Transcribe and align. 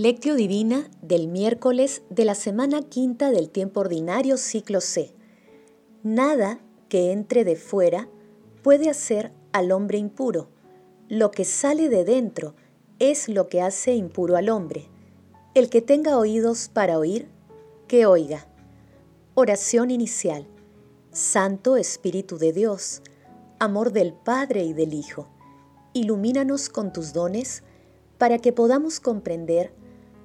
Lectio 0.00 0.36
Divina 0.36 0.88
del 1.02 1.26
miércoles 1.26 2.02
de 2.08 2.24
la 2.24 2.36
semana 2.36 2.82
quinta 2.82 3.32
del 3.32 3.50
tiempo 3.50 3.80
ordinario 3.80 4.36
ciclo 4.36 4.80
C. 4.80 5.12
Nada 6.04 6.60
que 6.88 7.10
entre 7.10 7.42
de 7.42 7.56
fuera 7.56 8.08
puede 8.62 8.90
hacer 8.90 9.32
al 9.50 9.72
hombre 9.72 9.98
impuro. 9.98 10.50
Lo 11.08 11.32
que 11.32 11.44
sale 11.44 11.88
de 11.88 12.04
dentro 12.04 12.54
es 13.00 13.28
lo 13.28 13.48
que 13.48 13.60
hace 13.60 13.96
impuro 13.96 14.36
al 14.36 14.50
hombre. 14.50 14.86
El 15.54 15.68
que 15.68 15.82
tenga 15.82 16.16
oídos 16.16 16.70
para 16.72 16.96
oír, 16.96 17.28
que 17.88 18.06
oiga. 18.06 18.46
Oración 19.34 19.90
inicial. 19.90 20.46
Santo 21.10 21.76
Espíritu 21.76 22.38
de 22.38 22.52
Dios, 22.52 23.02
amor 23.58 23.90
del 23.90 24.12
Padre 24.12 24.62
y 24.62 24.74
del 24.74 24.94
Hijo, 24.94 25.26
ilumínanos 25.92 26.68
con 26.68 26.92
tus 26.92 27.12
dones 27.12 27.64
para 28.16 28.38
que 28.38 28.52
podamos 28.52 29.00
comprender 29.00 29.72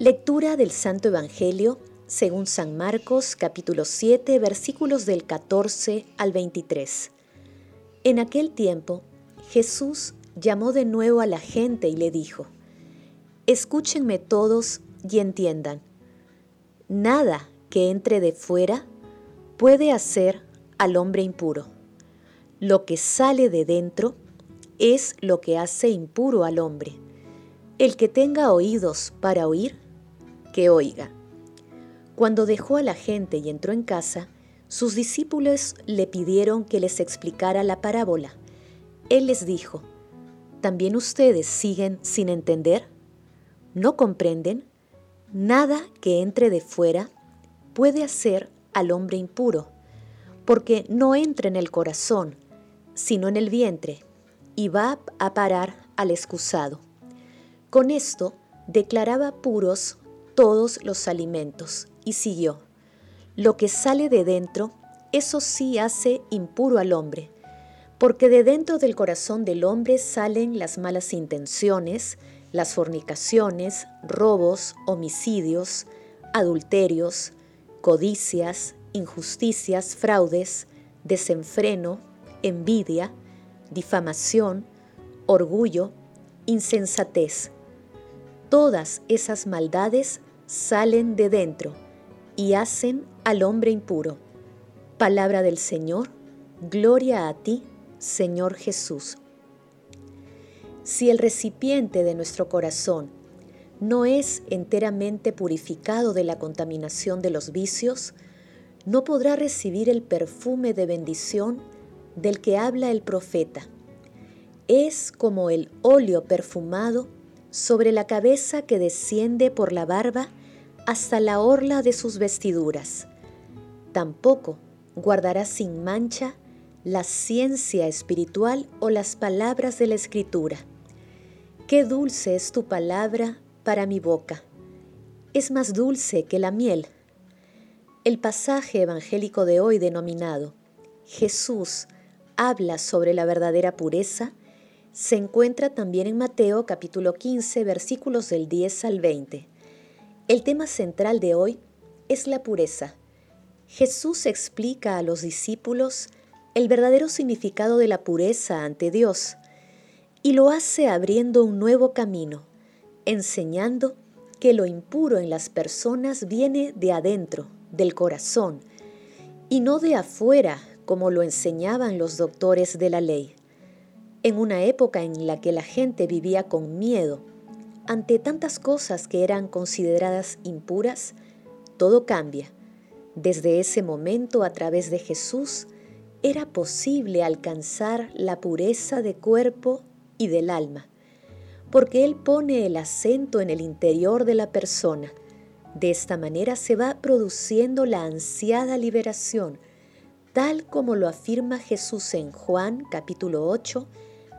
Lectura 0.00 0.56
del 0.56 0.70
Santo 0.70 1.08
Evangelio 1.08 1.80
según 2.06 2.46
San 2.46 2.76
Marcos 2.76 3.34
capítulo 3.34 3.84
7 3.84 4.38
versículos 4.38 5.06
del 5.06 5.24
14 5.24 6.06
al 6.16 6.30
23. 6.30 7.10
En 8.04 8.20
aquel 8.20 8.52
tiempo 8.52 9.02
Jesús 9.50 10.14
llamó 10.36 10.72
de 10.72 10.84
nuevo 10.84 11.20
a 11.20 11.26
la 11.26 11.40
gente 11.40 11.88
y 11.88 11.96
le 11.96 12.12
dijo, 12.12 12.46
Escúchenme 13.48 14.20
todos 14.20 14.82
y 15.02 15.18
entiendan, 15.18 15.82
nada 16.86 17.48
que 17.68 17.90
entre 17.90 18.20
de 18.20 18.30
fuera 18.30 18.86
puede 19.56 19.90
hacer 19.90 20.42
al 20.78 20.96
hombre 20.96 21.22
impuro. 21.22 21.66
Lo 22.60 22.84
que 22.84 22.98
sale 22.98 23.50
de 23.50 23.64
dentro 23.64 24.14
es 24.78 25.16
lo 25.20 25.40
que 25.40 25.58
hace 25.58 25.88
impuro 25.88 26.44
al 26.44 26.60
hombre. 26.60 26.92
El 27.80 27.96
que 27.96 28.08
tenga 28.08 28.52
oídos 28.52 29.12
para 29.20 29.48
oír, 29.48 29.87
que 30.52 30.70
oiga. 30.70 31.10
Cuando 32.16 32.46
dejó 32.46 32.76
a 32.76 32.82
la 32.82 32.94
gente 32.94 33.36
y 33.36 33.48
entró 33.48 33.72
en 33.72 33.82
casa, 33.82 34.28
sus 34.68 34.94
discípulos 34.94 35.74
le 35.86 36.06
pidieron 36.06 36.64
que 36.64 36.80
les 36.80 37.00
explicara 37.00 37.62
la 37.62 37.80
parábola. 37.80 38.34
Él 39.08 39.26
les 39.26 39.46
dijo, 39.46 39.82
¿también 40.60 40.96
ustedes 40.96 41.46
siguen 41.46 41.98
sin 42.02 42.28
entender? 42.28 42.88
¿No 43.74 43.96
comprenden? 43.96 44.64
Nada 45.32 45.80
que 46.00 46.20
entre 46.20 46.50
de 46.50 46.60
fuera 46.60 47.08
puede 47.72 48.02
hacer 48.02 48.50
al 48.72 48.90
hombre 48.90 49.16
impuro, 49.16 49.68
porque 50.44 50.84
no 50.88 51.14
entra 51.14 51.48
en 51.48 51.56
el 51.56 51.70
corazón, 51.70 52.36
sino 52.94 53.28
en 53.28 53.36
el 53.36 53.50
vientre, 53.50 54.00
y 54.56 54.68
va 54.68 54.98
a 55.18 55.34
parar 55.34 55.86
al 55.96 56.10
excusado. 56.10 56.80
Con 57.70 57.90
esto 57.90 58.34
declaraba 58.66 59.32
puros 59.32 59.98
todos 60.38 60.84
los 60.84 61.08
alimentos 61.08 61.88
y 62.04 62.12
siguió. 62.12 62.60
Lo 63.34 63.56
que 63.56 63.66
sale 63.66 64.08
de 64.08 64.22
dentro, 64.22 64.70
eso 65.10 65.40
sí 65.40 65.80
hace 65.80 66.22
impuro 66.30 66.78
al 66.78 66.92
hombre, 66.92 67.28
porque 67.98 68.28
de 68.28 68.44
dentro 68.44 68.78
del 68.78 68.94
corazón 68.94 69.44
del 69.44 69.64
hombre 69.64 69.98
salen 69.98 70.56
las 70.56 70.78
malas 70.78 71.12
intenciones, 71.12 72.18
las 72.52 72.74
fornicaciones, 72.74 73.88
robos, 74.04 74.76
homicidios, 74.86 75.86
adulterios, 76.32 77.32
codicias, 77.80 78.76
injusticias, 78.92 79.96
fraudes, 79.96 80.68
desenfreno, 81.02 81.98
envidia, 82.44 83.10
difamación, 83.72 84.64
orgullo, 85.26 85.90
insensatez. 86.46 87.50
Todas 88.50 89.02
esas 89.08 89.48
maldades 89.48 90.20
salen 90.48 91.14
de 91.14 91.28
dentro 91.28 91.74
y 92.34 92.54
hacen 92.54 93.04
al 93.22 93.42
hombre 93.42 93.70
impuro. 93.70 94.16
Palabra 94.96 95.42
del 95.42 95.58
Señor, 95.58 96.08
gloria 96.70 97.28
a 97.28 97.34
ti, 97.34 97.64
Señor 97.98 98.54
Jesús. 98.54 99.18
Si 100.84 101.10
el 101.10 101.18
recipiente 101.18 102.02
de 102.02 102.14
nuestro 102.14 102.48
corazón 102.48 103.10
no 103.78 104.06
es 104.06 104.42
enteramente 104.48 105.34
purificado 105.34 106.14
de 106.14 106.24
la 106.24 106.38
contaminación 106.38 107.20
de 107.20 107.28
los 107.28 107.52
vicios, 107.52 108.14
no 108.86 109.04
podrá 109.04 109.36
recibir 109.36 109.90
el 109.90 110.00
perfume 110.00 110.72
de 110.72 110.86
bendición 110.86 111.58
del 112.16 112.40
que 112.40 112.56
habla 112.56 112.90
el 112.90 113.02
profeta. 113.02 113.68
Es 114.66 115.12
como 115.12 115.50
el 115.50 115.70
óleo 115.82 116.24
perfumado 116.24 117.06
sobre 117.50 117.92
la 117.92 118.06
cabeza 118.06 118.62
que 118.62 118.78
desciende 118.78 119.50
por 119.50 119.72
la 119.74 119.84
barba 119.84 120.30
hasta 120.88 121.20
la 121.20 121.38
orla 121.40 121.82
de 121.82 121.92
sus 121.92 122.16
vestiduras. 122.16 123.08
Tampoco 123.92 124.56
guardará 124.96 125.44
sin 125.44 125.84
mancha 125.84 126.34
la 126.82 127.04
ciencia 127.04 127.86
espiritual 127.86 128.66
o 128.80 128.88
las 128.88 129.14
palabras 129.14 129.78
de 129.78 129.86
la 129.86 129.96
Escritura. 129.96 130.56
Qué 131.66 131.84
dulce 131.84 132.36
es 132.36 132.52
tu 132.52 132.64
palabra 132.64 133.38
para 133.64 133.84
mi 133.84 134.00
boca. 134.00 134.42
Es 135.34 135.50
más 135.50 135.74
dulce 135.74 136.22
que 136.22 136.38
la 136.38 136.52
miel. 136.52 136.86
El 138.04 138.18
pasaje 138.18 138.80
evangélico 138.80 139.44
de 139.44 139.60
hoy 139.60 139.78
denominado 139.78 140.54
Jesús 141.04 141.86
habla 142.36 142.78
sobre 142.78 143.12
la 143.12 143.26
verdadera 143.26 143.76
pureza 143.76 144.32
se 144.92 145.16
encuentra 145.16 145.74
también 145.74 146.06
en 146.06 146.16
Mateo 146.16 146.64
capítulo 146.64 147.12
15 147.12 147.62
versículos 147.64 148.30
del 148.30 148.48
10 148.48 148.86
al 148.86 149.00
20. 149.02 149.57
El 150.28 150.42
tema 150.42 150.66
central 150.66 151.20
de 151.20 151.34
hoy 151.34 151.58
es 152.10 152.26
la 152.26 152.42
pureza. 152.42 152.94
Jesús 153.66 154.26
explica 154.26 154.98
a 154.98 155.02
los 155.02 155.22
discípulos 155.22 156.08
el 156.54 156.68
verdadero 156.68 157.08
significado 157.08 157.78
de 157.78 157.88
la 157.88 158.04
pureza 158.04 158.62
ante 158.62 158.90
Dios 158.90 159.38
y 160.22 160.34
lo 160.34 160.50
hace 160.50 160.86
abriendo 160.86 161.44
un 161.44 161.58
nuevo 161.58 161.94
camino, 161.94 162.42
enseñando 163.06 163.94
que 164.38 164.52
lo 164.52 164.66
impuro 164.66 165.16
en 165.16 165.30
las 165.30 165.48
personas 165.48 166.28
viene 166.28 166.74
de 166.76 166.92
adentro, 166.92 167.46
del 167.72 167.94
corazón, 167.94 168.60
y 169.48 169.60
no 169.60 169.78
de 169.78 169.94
afuera 169.94 170.60
como 170.84 171.10
lo 171.10 171.22
enseñaban 171.22 171.96
los 171.96 172.18
doctores 172.18 172.78
de 172.78 172.90
la 172.90 173.00
ley. 173.00 173.34
En 174.22 174.36
una 174.36 174.62
época 174.64 175.02
en 175.04 175.26
la 175.26 175.40
que 175.40 175.52
la 175.52 175.62
gente 175.62 176.06
vivía 176.06 176.42
con 176.42 176.78
miedo 176.78 177.22
ante 177.88 178.20
tantas 178.20 178.60
cosas 178.60 179.08
que 179.08 179.24
eran 179.24 179.48
consideradas 179.48 180.38
impuras, 180.44 181.14
todo 181.76 182.06
cambia. 182.06 182.52
Desde 183.16 183.58
ese 183.58 183.82
momento, 183.82 184.44
a 184.44 184.50
través 184.50 184.90
de 184.90 185.00
Jesús, 185.00 185.66
era 186.22 186.46
posible 186.46 187.24
alcanzar 187.24 188.10
la 188.14 188.40
pureza 188.40 189.02
de 189.02 189.14
cuerpo 189.16 189.82
y 190.18 190.28
del 190.28 190.50
alma 190.50 190.88
porque 191.70 192.04
Él 192.04 192.16
pone 192.16 192.66
el 192.66 192.76
acento 192.76 193.40
en 193.40 193.50
el 193.50 193.60
interior 193.60 194.24
de 194.24 194.34
la 194.34 194.52
persona. 194.52 195.12
De 195.74 195.90
esta 195.90 196.16
manera 196.16 196.56
se 196.56 196.76
va 196.76 197.00
produciendo 197.00 197.84
la 197.84 198.04
ansiada 198.04 198.78
liberación, 198.78 199.58
tal 200.32 200.64
como 200.64 200.94
lo 200.94 201.08
afirma 201.08 201.58
Jesús 201.58 202.14
en 202.14 202.32
Juan 202.32 202.84
capítulo 202.90 203.46
8, 203.48 203.86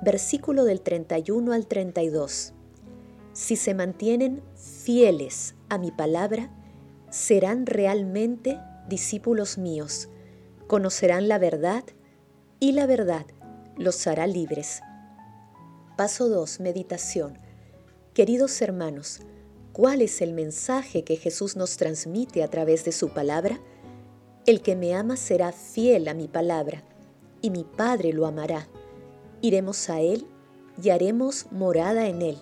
versículo 0.03 0.63
del 0.63 0.81
31 0.81 1.53
al 1.53 1.67
32. 1.67 2.53
Si 3.39 3.55
se 3.55 3.73
mantienen 3.73 4.43
fieles 4.57 5.55
a 5.69 5.77
mi 5.77 5.91
palabra, 5.91 6.51
serán 7.09 7.65
realmente 7.65 8.59
discípulos 8.89 9.57
míos, 9.57 10.09
conocerán 10.67 11.29
la 11.29 11.37
verdad 11.37 11.85
y 12.59 12.73
la 12.73 12.85
verdad 12.85 13.25
los 13.77 14.05
hará 14.07 14.27
libres. 14.27 14.81
Paso 15.95 16.27
2. 16.27 16.59
Meditación. 16.59 17.39
Queridos 18.13 18.61
hermanos, 18.61 19.21
¿cuál 19.71 20.01
es 20.01 20.21
el 20.21 20.33
mensaje 20.33 21.05
que 21.05 21.15
Jesús 21.15 21.55
nos 21.55 21.77
transmite 21.77 22.43
a 22.43 22.49
través 22.49 22.83
de 22.83 22.91
su 22.91 23.07
palabra? 23.07 23.61
El 24.47 24.61
que 24.61 24.75
me 24.75 24.93
ama 24.93 25.15
será 25.15 25.53
fiel 25.53 26.09
a 26.09 26.13
mi 26.13 26.27
palabra, 26.27 26.83
y 27.41 27.51
mi 27.51 27.63
Padre 27.63 28.11
lo 28.11 28.25
amará. 28.25 28.67
Iremos 29.39 29.89
a 29.89 30.01
Él 30.01 30.27
y 30.83 30.89
haremos 30.89 31.49
morada 31.53 32.07
en 32.07 32.21
Él, 32.21 32.37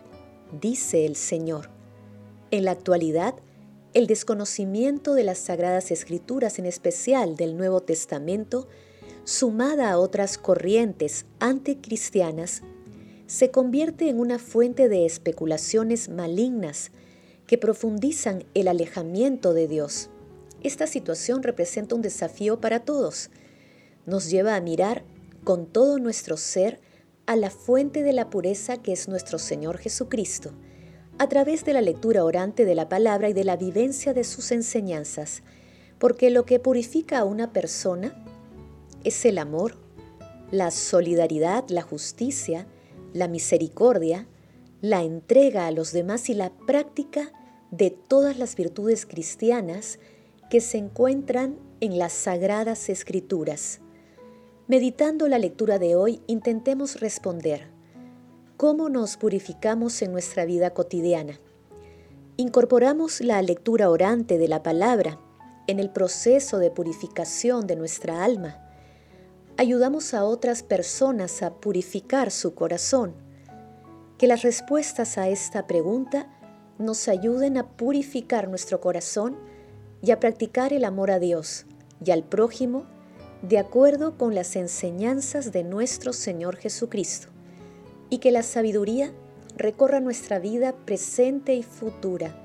dice 0.51 1.05
el 1.05 1.15
Señor. 1.15 1.69
En 2.51 2.65
la 2.65 2.71
actualidad, 2.71 3.35
el 3.93 4.07
desconocimiento 4.07 5.13
de 5.13 5.23
las 5.23 5.37
Sagradas 5.37 5.91
Escrituras, 5.91 6.59
en 6.59 6.65
especial 6.65 7.35
del 7.35 7.57
Nuevo 7.57 7.81
Testamento, 7.81 8.67
sumada 9.23 9.91
a 9.91 9.97
otras 9.97 10.37
corrientes 10.37 11.25
anticristianas, 11.39 12.61
se 13.25 13.51
convierte 13.51 14.07
en 14.07 14.19
una 14.19 14.39
fuente 14.39 14.87
de 14.87 15.05
especulaciones 15.05 16.09
malignas 16.09 16.91
que 17.45 17.57
profundizan 17.57 18.45
el 18.53 18.67
alejamiento 18.67 19.53
de 19.53 19.67
Dios. 19.67 20.09
Esta 20.63 20.87
situación 20.87 21.43
representa 21.43 21.95
un 21.95 22.01
desafío 22.01 22.61
para 22.61 22.81
todos. 22.81 23.29
Nos 24.05 24.29
lleva 24.29 24.55
a 24.55 24.61
mirar 24.61 25.03
con 25.43 25.65
todo 25.65 25.97
nuestro 25.97 26.37
ser 26.37 26.79
a 27.27 27.35
la 27.35 27.49
fuente 27.49 28.03
de 28.03 28.13
la 28.13 28.29
pureza 28.29 28.77
que 28.77 28.93
es 28.93 29.09
nuestro 29.09 29.37
Señor 29.37 29.77
Jesucristo, 29.77 30.53
a 31.19 31.27
través 31.27 31.65
de 31.65 31.73
la 31.73 31.81
lectura 31.81 32.23
orante 32.23 32.63
de 32.63 32.73
la 32.73 32.87
palabra 32.87 33.27
y 33.29 33.33
de 33.33 33.43
la 33.43 33.57
vivencia 33.57 34.13
de 34.13 34.23
sus 34.23 34.51
enseñanzas, 34.51 35.43
porque 35.99 36.29
lo 36.29 36.45
que 36.45 36.59
purifica 36.59 37.19
a 37.19 37.25
una 37.25 37.51
persona 37.51 38.15
es 39.03 39.25
el 39.25 39.39
amor, 39.39 39.75
la 40.51 40.71
solidaridad, 40.71 41.65
la 41.67 41.81
justicia, 41.81 42.65
la 43.13 43.27
misericordia, 43.27 44.25
la 44.81 45.03
entrega 45.03 45.67
a 45.67 45.71
los 45.71 45.91
demás 45.91 46.29
y 46.29 46.33
la 46.33 46.49
práctica 46.49 47.33
de 47.71 47.91
todas 47.91 48.37
las 48.37 48.55
virtudes 48.55 49.05
cristianas 49.05 49.99
que 50.49 50.61
se 50.61 50.77
encuentran 50.77 51.57
en 51.81 51.99
las 51.99 52.13
sagradas 52.13 52.87
escrituras. 52.87 53.81
Meditando 54.69 55.29
la 55.29 55.39
lectura 55.39 55.79
de 55.79 55.95
hoy, 55.95 56.21
intentemos 56.27 56.99
responder, 56.99 57.69
¿cómo 58.57 58.89
nos 58.89 59.15
purificamos 59.15 60.01
en 60.01 60.11
nuestra 60.11 60.43
vida 60.43 60.71
cotidiana? 60.71 61.39
Incorporamos 62.35 63.21
la 63.21 63.41
lectura 63.41 63.89
orante 63.89 64.37
de 64.37 64.49
la 64.49 64.63
palabra 64.63 65.21
en 65.67 65.79
el 65.79 65.89
proceso 65.89 66.57
de 66.57 66.69
purificación 66.69 67.65
de 67.65 67.77
nuestra 67.77 68.25
alma. 68.25 68.61
Ayudamos 69.55 70.13
a 70.13 70.25
otras 70.25 70.63
personas 70.63 71.43
a 71.43 71.53
purificar 71.61 72.29
su 72.29 72.53
corazón. 72.53 73.13
Que 74.17 74.27
las 74.27 74.41
respuestas 74.41 75.17
a 75.17 75.29
esta 75.29 75.65
pregunta 75.65 76.27
nos 76.77 77.07
ayuden 77.07 77.57
a 77.57 77.69
purificar 77.77 78.49
nuestro 78.49 78.81
corazón 78.81 79.37
y 80.01 80.11
a 80.11 80.19
practicar 80.19 80.73
el 80.73 80.83
amor 80.83 81.09
a 81.09 81.19
Dios 81.19 81.65
y 82.03 82.11
al 82.11 82.25
prójimo 82.25 82.96
de 83.41 83.59
acuerdo 83.59 84.17
con 84.17 84.33
las 84.33 84.55
enseñanzas 84.55 85.51
de 85.51 85.63
nuestro 85.63 86.13
Señor 86.13 86.57
Jesucristo, 86.57 87.27
y 88.09 88.19
que 88.19 88.31
la 88.31 88.43
sabiduría 88.43 89.11
recorra 89.55 89.99
nuestra 89.99 90.39
vida 90.39 90.73
presente 90.85 91.53
y 91.53 91.63
futura. 91.63 92.35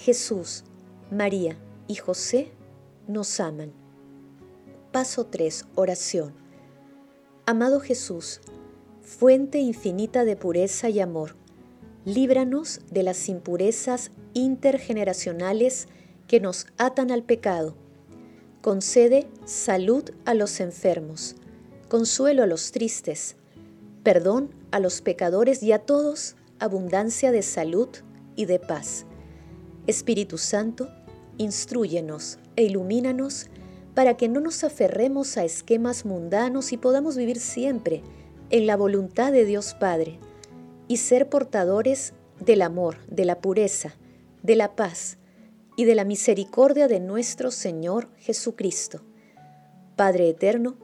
Jesús, 0.00 0.64
María 1.10 1.56
y 1.86 1.94
José 1.96 2.50
nos 3.06 3.40
aman. 3.40 3.72
Paso 4.92 5.26
3. 5.26 5.66
Oración. 5.74 6.34
Amado 7.46 7.80
Jesús, 7.80 8.40
fuente 9.00 9.58
infinita 9.58 10.24
de 10.24 10.36
pureza 10.36 10.90
y 10.90 11.00
amor, 11.00 11.36
líbranos 12.04 12.80
de 12.90 13.02
las 13.02 13.28
impurezas 13.28 14.10
intergeneracionales 14.34 15.88
que 16.26 16.40
nos 16.40 16.66
atan 16.76 17.10
al 17.10 17.22
pecado 17.22 17.74
Concede 18.68 19.26
salud 19.46 20.04
a 20.26 20.34
los 20.34 20.60
enfermos, 20.60 21.36
consuelo 21.88 22.42
a 22.42 22.46
los 22.46 22.70
tristes, 22.70 23.36
perdón 24.02 24.50
a 24.72 24.78
los 24.78 25.00
pecadores 25.00 25.62
y 25.62 25.72
a 25.72 25.78
todos 25.78 26.36
abundancia 26.58 27.32
de 27.32 27.40
salud 27.40 27.88
y 28.36 28.44
de 28.44 28.58
paz. 28.58 29.06
Espíritu 29.86 30.36
Santo, 30.36 30.86
instruyenos 31.38 32.40
e 32.56 32.64
ilumínanos 32.64 33.46
para 33.94 34.18
que 34.18 34.28
no 34.28 34.38
nos 34.38 34.62
aferremos 34.62 35.38
a 35.38 35.46
esquemas 35.46 36.04
mundanos 36.04 36.70
y 36.74 36.76
podamos 36.76 37.16
vivir 37.16 37.40
siempre 37.40 38.02
en 38.50 38.66
la 38.66 38.76
voluntad 38.76 39.32
de 39.32 39.46
Dios 39.46 39.72
Padre 39.80 40.18
y 40.88 40.98
ser 40.98 41.30
portadores 41.30 42.12
del 42.38 42.60
amor, 42.60 42.98
de 43.06 43.24
la 43.24 43.40
pureza, 43.40 43.94
de 44.42 44.56
la 44.56 44.76
paz, 44.76 45.17
y 45.78 45.84
de 45.84 45.94
la 45.94 46.04
misericordia 46.04 46.88
de 46.88 46.98
nuestro 46.98 47.52
Señor 47.52 48.08
Jesucristo. 48.16 49.00
Padre 49.94 50.28
eterno, 50.28 50.76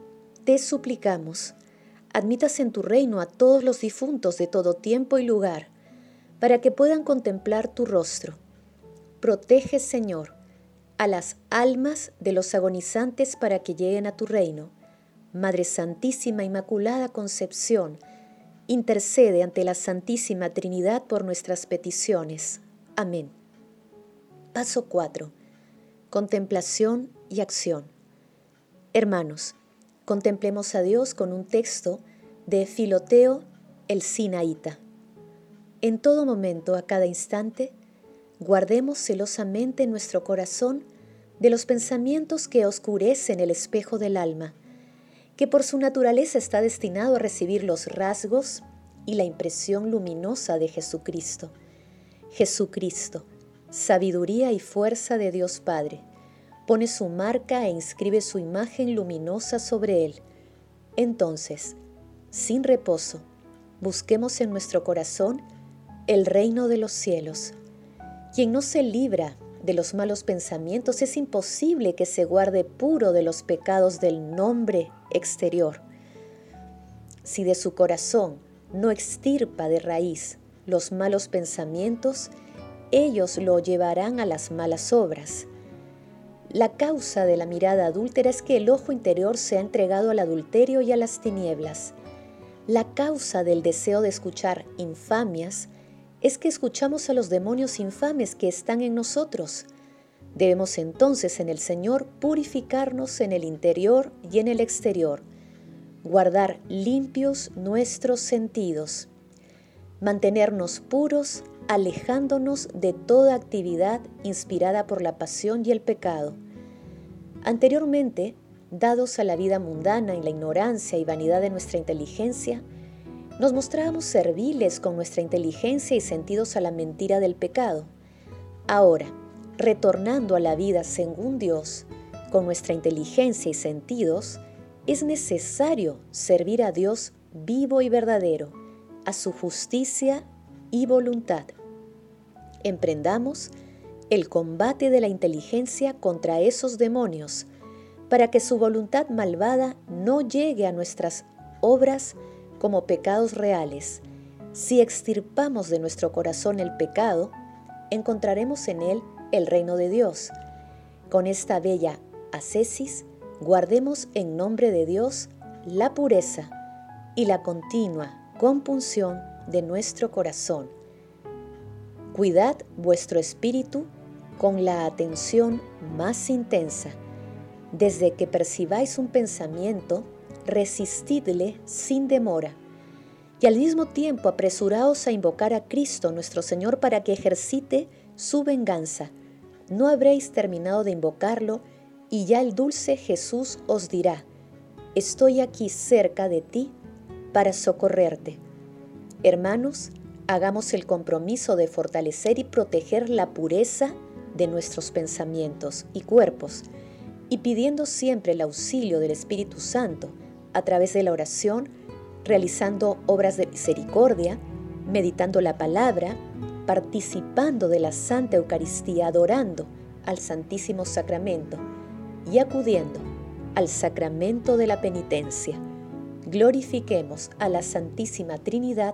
te 0.45 0.57
suplicamos, 0.57 1.53
admitas 2.13 2.61
en 2.61 2.71
tu 2.71 2.81
reino 2.81 3.19
a 3.19 3.25
todos 3.25 3.61
los 3.61 3.81
difuntos 3.81 4.37
de 4.37 4.47
todo 4.47 4.73
tiempo 4.73 5.17
y 5.17 5.25
lugar, 5.25 5.67
para 6.39 6.61
que 6.61 6.71
puedan 6.71 7.03
contemplar 7.03 7.67
tu 7.67 7.85
rostro. 7.85 8.37
Protege, 9.19 9.79
Señor, 9.79 10.33
a 10.97 11.07
las 11.07 11.35
almas 11.49 12.13
de 12.21 12.31
los 12.31 12.55
agonizantes 12.55 13.35
para 13.35 13.59
que 13.59 13.75
lleguen 13.75 14.07
a 14.07 14.15
tu 14.15 14.25
reino. 14.25 14.69
Madre 15.33 15.65
Santísima 15.65 16.45
Inmaculada 16.45 17.09
Concepción, 17.09 17.99
intercede 18.67 19.43
ante 19.43 19.65
la 19.65 19.73
Santísima 19.73 20.51
Trinidad 20.51 21.03
por 21.03 21.25
nuestras 21.25 21.65
peticiones. 21.65 22.61
Amén. 22.95 23.44
Paso 24.55 24.85
4. 24.85 25.33
Contemplación 26.09 27.11
y 27.27 27.41
acción. 27.41 27.91
Hermanos, 28.93 29.53
contemplemos 30.05 30.75
a 30.75 30.81
Dios 30.81 31.13
con 31.13 31.33
un 31.33 31.43
texto 31.43 31.99
de 32.47 32.65
Filoteo 32.65 33.43
el 33.89 34.01
Sinaíta. 34.01 34.79
En 35.81 35.99
todo 35.99 36.25
momento, 36.25 36.75
a 36.75 36.83
cada 36.83 37.05
instante, 37.05 37.73
guardemos 38.39 38.97
celosamente 38.97 39.87
nuestro 39.87 40.23
corazón 40.23 40.85
de 41.41 41.49
los 41.49 41.65
pensamientos 41.65 42.47
que 42.47 42.65
oscurecen 42.65 43.41
el 43.41 43.51
espejo 43.51 43.97
del 43.97 44.15
alma, 44.15 44.53
que 45.35 45.47
por 45.47 45.63
su 45.63 45.77
naturaleza 45.79 46.37
está 46.37 46.61
destinado 46.61 47.17
a 47.17 47.19
recibir 47.19 47.65
los 47.65 47.87
rasgos 47.87 48.63
y 49.05 49.15
la 49.15 49.25
impresión 49.25 49.91
luminosa 49.91 50.57
de 50.59 50.69
Jesucristo. 50.69 51.51
Jesucristo, 52.31 53.25
sabiduría 53.75 54.53
y 54.53 54.59
fuerza 54.59 55.17
de 55.17 55.31
Dios 55.31 55.59
Padre. 55.59 56.01
Pone 56.65 56.87
su 56.87 57.09
marca 57.09 57.67
e 57.67 57.69
inscribe 57.69 58.21
su 58.21 58.39
imagen 58.39 58.95
luminosa 58.95 59.59
sobre 59.59 60.05
él. 60.05 60.21
Entonces, 60.95 61.75
sin 62.29 62.63
reposo, 62.63 63.19
busquemos 63.81 64.39
en 64.39 64.49
nuestro 64.49 64.85
corazón 64.85 65.41
el 66.07 66.25
reino 66.25 66.69
de 66.69 66.77
los 66.77 66.93
cielos. 66.93 67.53
Quien 68.33 68.53
no 68.53 68.61
se 68.61 68.81
libra 68.81 69.35
de 69.61 69.73
los 69.73 69.93
malos 69.93 70.23
pensamientos 70.23 71.01
es 71.01 71.17
imposible 71.17 71.95
que 71.95 72.05
se 72.05 72.23
guarde 72.23 72.63
puro 72.63 73.11
de 73.11 73.23
los 73.23 73.43
pecados 73.43 73.99
del 73.99 74.31
nombre 74.31 74.89
exterior. 75.11 75.81
Si 77.23 77.43
de 77.43 77.55
su 77.55 77.73
corazón 77.73 78.37
no 78.71 78.89
extirpa 78.89 79.67
de 79.67 79.79
raíz 79.79 80.37
los 80.65 80.93
malos 80.93 81.27
pensamientos, 81.27 82.31
ellos 82.95 83.37
lo 83.37 83.59
llevarán 83.59 84.21
a 84.21 84.25
las 84.25 84.51
malas 84.51 84.93
obras. 84.93 85.47
La 86.49 86.77
causa 86.77 87.25
de 87.25 87.35
la 87.35 87.45
mirada 87.45 87.87
adúltera 87.87 88.29
es 88.29 88.41
que 88.41 88.55
el 88.55 88.69
ojo 88.69 88.93
interior 88.93 89.35
se 89.35 89.57
ha 89.57 89.59
entregado 89.59 90.11
al 90.11 90.19
adulterio 90.19 90.79
y 90.79 90.93
a 90.93 90.95
las 90.95 91.19
tinieblas. 91.19 91.93
La 92.67 92.93
causa 92.93 93.43
del 93.43 93.63
deseo 93.63 93.99
de 93.99 94.07
escuchar 94.07 94.63
infamias 94.77 95.67
es 96.21 96.37
que 96.37 96.47
escuchamos 96.47 97.09
a 97.09 97.13
los 97.13 97.29
demonios 97.29 97.81
infames 97.81 98.33
que 98.33 98.47
están 98.47 98.79
en 98.79 98.95
nosotros. 98.95 99.65
Debemos 100.33 100.77
entonces 100.77 101.41
en 101.41 101.49
el 101.49 101.59
Señor 101.59 102.05
purificarnos 102.21 103.19
en 103.19 103.33
el 103.33 103.43
interior 103.43 104.13
y 104.31 104.39
en 104.39 104.47
el 104.47 104.61
exterior, 104.61 105.21
guardar 106.05 106.61
limpios 106.69 107.51
nuestros 107.57 108.21
sentidos, 108.21 109.09
mantenernos 109.99 110.79
puros 110.79 111.43
alejándonos 111.67 112.67
de 112.73 112.93
toda 112.93 113.35
actividad 113.35 114.01
inspirada 114.23 114.85
por 114.87 115.01
la 115.01 115.17
pasión 115.17 115.63
y 115.65 115.71
el 115.71 115.81
pecado. 115.81 116.35
Anteriormente, 117.43 118.35
dados 118.71 119.19
a 119.19 119.23
la 119.23 119.35
vida 119.35 119.59
mundana 119.59 120.15
y 120.15 120.21
la 120.21 120.29
ignorancia 120.29 120.97
y 120.97 121.05
vanidad 121.05 121.41
de 121.41 121.49
nuestra 121.49 121.77
inteligencia, 121.77 122.61
nos 123.39 123.51
mostrábamos 123.51 124.05
serviles 124.05 124.79
con 124.79 124.95
nuestra 124.95 125.21
inteligencia 125.21 125.97
y 125.97 126.01
sentidos 126.01 126.55
a 126.55 126.61
la 126.61 126.71
mentira 126.71 127.19
del 127.19 127.35
pecado. 127.35 127.85
Ahora, 128.67 129.07
retornando 129.57 130.35
a 130.35 130.39
la 130.39 130.55
vida 130.55 130.83
según 130.83 131.39
Dios, 131.39 131.85
con 132.31 132.45
nuestra 132.45 132.73
inteligencia 132.73 133.49
y 133.49 133.53
sentidos, 133.53 134.39
es 134.87 135.03
necesario 135.03 135.97
servir 136.11 136.63
a 136.63 136.71
Dios 136.71 137.13
vivo 137.33 137.81
y 137.81 137.89
verdadero, 137.89 138.51
a 139.05 139.13
su 139.13 139.31
justicia 139.31 140.23
y 140.71 140.85
voluntad. 140.85 141.45
Emprendamos 142.63 143.51
el 144.09 144.29
combate 144.29 144.89
de 144.89 145.01
la 145.01 145.07
inteligencia 145.07 145.93
contra 145.93 146.39
esos 146.39 146.77
demonios, 146.77 147.47
para 148.09 148.29
que 148.29 148.39
su 148.39 148.57
voluntad 148.57 149.09
malvada 149.09 149.75
no 149.87 150.21
llegue 150.21 150.67
a 150.67 150.71
nuestras 150.71 151.25
obras 151.61 152.15
como 152.59 152.85
pecados 152.85 153.33
reales. 153.33 154.01
Si 154.53 154.79
extirpamos 154.79 155.69
de 155.69 155.79
nuestro 155.79 156.11
corazón 156.11 156.59
el 156.59 156.75
pecado, 156.77 157.31
encontraremos 157.89 158.67
en 158.67 158.81
él 158.81 159.01
el 159.31 159.47
reino 159.47 159.75
de 159.75 159.89
Dios. 159.89 160.29
Con 161.09 161.27
esta 161.27 161.59
bella 161.59 161.99
ascesis, 162.31 163.05
guardemos 163.41 164.07
en 164.13 164.37
nombre 164.37 164.71
de 164.71 164.85
Dios 164.85 165.29
la 165.65 165.93
pureza 165.93 166.49
y 167.15 167.25
la 167.25 167.41
continua 167.41 168.21
compunción 168.37 169.19
de 169.47 169.61
nuestro 169.61 170.11
corazón. 170.11 170.69
Cuidad 172.13 172.57
vuestro 172.77 173.19
espíritu 173.19 173.85
con 174.37 174.65
la 174.65 174.85
atención 174.85 175.61
más 175.97 176.29
intensa. 176.29 176.89
Desde 177.71 178.11
que 178.11 178.27
percibáis 178.27 178.97
un 178.97 179.07
pensamiento, 179.07 180.03
resistidle 180.45 181.59
sin 181.65 182.07
demora. 182.07 182.55
Y 183.41 183.47
al 183.47 183.57
mismo 183.57 183.85
tiempo 183.85 184.29
apresuraos 184.29 185.07
a 185.07 185.11
invocar 185.11 185.53
a 185.53 185.65
Cristo 185.65 186.11
nuestro 186.11 186.41
Señor 186.41 186.79
para 186.79 187.03
que 187.03 187.13
ejercite 187.13 187.89
su 188.15 188.43
venganza. 188.43 189.11
No 189.69 189.87
habréis 189.87 190.31
terminado 190.31 190.83
de 190.83 190.91
invocarlo 190.91 191.61
y 192.09 192.25
ya 192.25 192.41
el 192.41 192.55
dulce 192.55 192.97
Jesús 192.97 193.59
os 193.67 193.89
dirá, 193.89 194.25
estoy 194.95 195.41
aquí 195.41 195.69
cerca 195.69 196.29
de 196.29 196.41
ti 196.41 196.71
para 197.33 197.51
socorrerte. 197.51 198.44
Hermanos, 199.27 199.89
hagamos 200.27 200.75
el 200.75 200.85
compromiso 200.85 201.55
de 201.55 201.67
fortalecer 201.67 202.37
y 202.37 202.43
proteger 202.43 203.09
la 203.09 203.33
pureza 203.33 203.91
de 204.35 204.45
nuestros 204.45 204.91
pensamientos 204.91 205.87
y 205.93 206.01
cuerpos, 206.01 206.61
y 207.29 207.39
pidiendo 207.39 207.87
siempre 207.87 208.33
el 208.33 208.41
auxilio 208.41 208.99
del 208.99 209.09
Espíritu 209.09 209.59
Santo 209.59 210.11
a 210.53 210.61
través 210.61 210.93
de 210.93 211.01
la 211.01 211.11
oración, 211.11 211.69
realizando 212.23 212.99
obras 213.07 213.35
de 213.35 213.47
misericordia, 213.47 214.37
meditando 214.87 215.41
la 215.41 215.57
palabra, 215.57 216.15
participando 216.67 217.67
de 217.67 217.79
la 217.79 217.93
Santa 217.93 218.37
Eucaristía, 218.37 219.07
adorando 219.07 219.65
al 220.05 220.19
Santísimo 220.19 220.85
Sacramento 220.85 221.57
y 222.31 222.37
acudiendo 222.37 222.99
al 223.55 223.69
sacramento 223.69 224.55
de 224.55 224.67
la 224.67 224.81
penitencia. 224.81 225.59
Glorifiquemos 226.27 227.31
a 227.39 227.49
la 227.49 227.63
Santísima 227.63 228.37
Trinidad 228.37 228.93